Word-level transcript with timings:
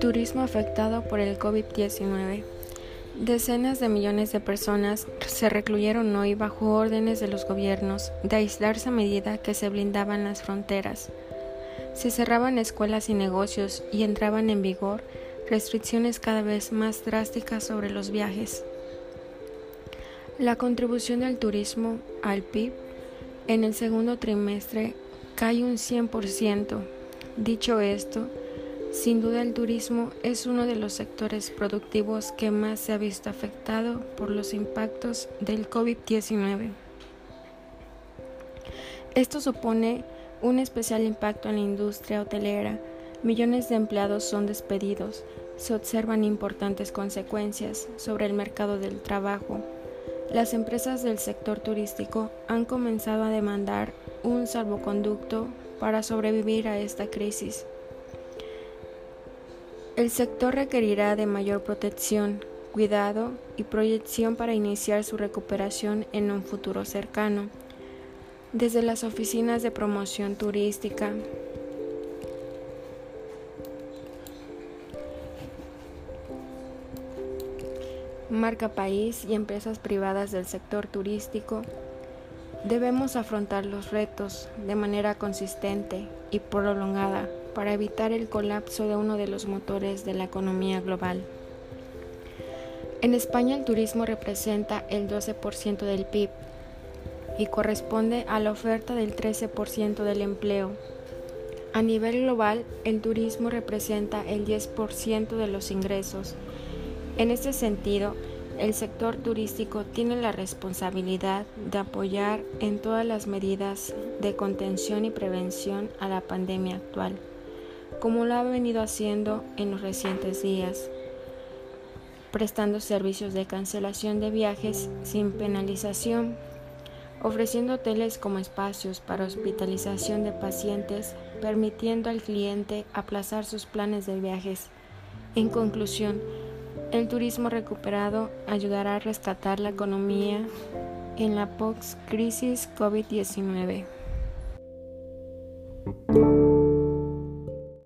Turismo 0.00 0.42
afectado 0.42 1.02
por 1.02 1.20
el 1.20 1.38
COVID-19. 1.38 2.42
Decenas 3.14 3.80
de 3.80 3.88
millones 3.88 4.32
de 4.32 4.40
personas 4.40 5.06
se 5.26 5.48
recluyeron 5.48 6.14
hoy 6.16 6.34
bajo 6.34 6.74
órdenes 6.74 7.20
de 7.20 7.28
los 7.28 7.46
gobiernos 7.46 8.12
de 8.22 8.36
aislarse 8.36 8.88
a 8.88 8.92
medida 8.92 9.38
que 9.38 9.54
se 9.54 9.68
blindaban 9.68 10.24
las 10.24 10.42
fronteras. 10.42 11.10
Se 11.94 12.10
cerraban 12.10 12.58
escuelas 12.58 13.08
y 13.08 13.14
negocios 13.14 13.82
y 13.92 14.02
entraban 14.02 14.50
en 14.50 14.62
vigor 14.62 15.02
restricciones 15.50 16.20
cada 16.20 16.42
vez 16.42 16.72
más 16.72 17.04
drásticas 17.04 17.64
sobre 17.64 17.90
los 17.90 18.10
viajes. 18.10 18.64
La 20.38 20.56
contribución 20.56 21.20
del 21.20 21.38
turismo 21.38 21.98
al 22.22 22.42
PIB 22.42 22.72
en 23.48 23.64
el 23.64 23.74
segundo 23.74 24.18
trimestre 24.18 24.94
cae 25.38 25.62
un 25.62 25.74
100%. 25.74 26.80
Dicho 27.36 27.78
esto, 27.78 28.26
sin 28.90 29.20
duda 29.20 29.40
el 29.40 29.54
turismo 29.54 30.10
es 30.24 30.46
uno 30.46 30.66
de 30.66 30.74
los 30.74 30.94
sectores 30.94 31.50
productivos 31.50 32.32
que 32.32 32.50
más 32.50 32.80
se 32.80 32.92
ha 32.92 32.98
visto 32.98 33.30
afectado 33.30 34.00
por 34.16 34.30
los 34.30 34.52
impactos 34.52 35.28
del 35.38 35.70
COVID-19. 35.70 36.70
Esto 39.14 39.40
supone 39.40 40.02
un 40.42 40.58
especial 40.58 41.04
impacto 41.04 41.48
en 41.48 41.54
la 41.54 41.60
industria 41.60 42.22
hotelera. 42.22 42.80
Millones 43.22 43.68
de 43.68 43.76
empleados 43.76 44.24
son 44.24 44.44
despedidos. 44.46 45.22
Se 45.56 45.72
observan 45.72 46.24
importantes 46.24 46.90
consecuencias 46.90 47.86
sobre 47.96 48.26
el 48.26 48.32
mercado 48.32 48.80
del 48.80 49.00
trabajo. 49.00 49.60
Las 50.32 50.52
empresas 50.52 51.02
del 51.02 51.18
sector 51.18 51.58
turístico 51.58 52.30
han 52.48 52.66
comenzado 52.66 53.24
a 53.24 53.30
demandar 53.30 53.94
un 54.22 54.46
salvoconducto 54.46 55.48
para 55.80 56.02
sobrevivir 56.02 56.68
a 56.68 56.78
esta 56.78 57.06
crisis. 57.06 57.64
El 59.96 60.10
sector 60.10 60.54
requerirá 60.54 61.16
de 61.16 61.24
mayor 61.24 61.62
protección, 61.62 62.44
cuidado 62.72 63.32
y 63.56 63.64
proyección 63.64 64.36
para 64.36 64.52
iniciar 64.52 65.02
su 65.02 65.16
recuperación 65.16 66.06
en 66.12 66.30
un 66.30 66.42
futuro 66.42 66.84
cercano. 66.84 67.48
Desde 68.52 68.82
las 68.82 69.04
oficinas 69.04 69.62
de 69.62 69.70
promoción 69.70 70.36
turística, 70.36 71.12
marca 78.30 78.68
país 78.68 79.24
y 79.24 79.34
empresas 79.34 79.78
privadas 79.78 80.30
del 80.30 80.46
sector 80.46 80.86
turístico, 80.86 81.62
debemos 82.64 83.16
afrontar 83.16 83.64
los 83.64 83.90
retos 83.90 84.48
de 84.66 84.74
manera 84.74 85.14
consistente 85.14 86.06
y 86.30 86.40
prolongada 86.40 87.28
para 87.54 87.72
evitar 87.72 88.12
el 88.12 88.28
colapso 88.28 88.86
de 88.88 88.96
uno 88.96 89.16
de 89.16 89.28
los 89.28 89.46
motores 89.46 90.04
de 90.04 90.14
la 90.14 90.24
economía 90.24 90.80
global. 90.80 91.22
En 93.00 93.14
España 93.14 93.56
el 93.56 93.64
turismo 93.64 94.04
representa 94.04 94.84
el 94.90 95.08
12% 95.08 95.78
del 95.78 96.04
PIB 96.04 96.30
y 97.38 97.46
corresponde 97.46 98.24
a 98.28 98.40
la 98.40 98.50
oferta 98.50 98.94
del 98.94 99.14
13% 99.14 100.02
del 100.02 100.20
empleo. 100.20 100.72
A 101.72 101.82
nivel 101.82 102.22
global, 102.22 102.64
el 102.84 103.00
turismo 103.00 103.50
representa 103.50 104.24
el 104.26 104.44
10% 104.44 105.28
de 105.28 105.46
los 105.46 105.70
ingresos. 105.70 106.34
En 107.18 107.30
este 107.30 107.52
sentido, 107.52 108.14
el 108.58 108.74
sector 108.74 109.16
turístico 109.16 109.84
tiene 109.84 110.16
la 110.16 110.32
responsabilidad 110.32 111.44
de 111.70 111.78
apoyar 111.78 112.40
en 112.60 112.78
todas 112.78 113.04
las 113.04 113.26
medidas 113.26 113.94
de 114.20 114.34
contención 114.34 115.04
y 115.04 115.10
prevención 115.10 115.90
a 116.00 116.08
la 116.08 116.22
pandemia 116.22 116.76
actual 116.76 117.18
como 118.00 118.24
lo 118.24 118.34
ha 118.34 118.42
venido 118.42 118.80
haciendo 118.80 119.44
en 119.56 119.70
los 119.72 119.80
recientes 119.80 120.42
días, 120.42 120.88
prestando 122.30 122.80
servicios 122.80 123.34
de 123.34 123.46
cancelación 123.46 124.20
de 124.20 124.30
viajes 124.30 124.88
sin 125.02 125.32
penalización, 125.32 126.36
ofreciendo 127.22 127.74
hoteles 127.74 128.16
como 128.18 128.38
espacios 128.38 129.00
para 129.00 129.24
hospitalización 129.24 130.22
de 130.22 130.32
pacientes, 130.32 131.14
permitiendo 131.40 132.10
al 132.10 132.22
cliente 132.22 132.84
aplazar 132.92 133.44
sus 133.44 133.66
planes 133.66 134.06
de 134.06 134.20
viajes. 134.20 134.68
En 135.34 135.48
conclusión, 135.48 136.20
el 136.92 137.08
turismo 137.08 137.48
recuperado 137.48 138.30
ayudará 138.46 138.96
a 138.96 138.98
rescatar 138.98 139.60
la 139.60 139.70
economía 139.70 140.46
en 141.16 141.36
la 141.36 141.46
post-crisis 141.56 142.68
COVID-19. 142.78 143.84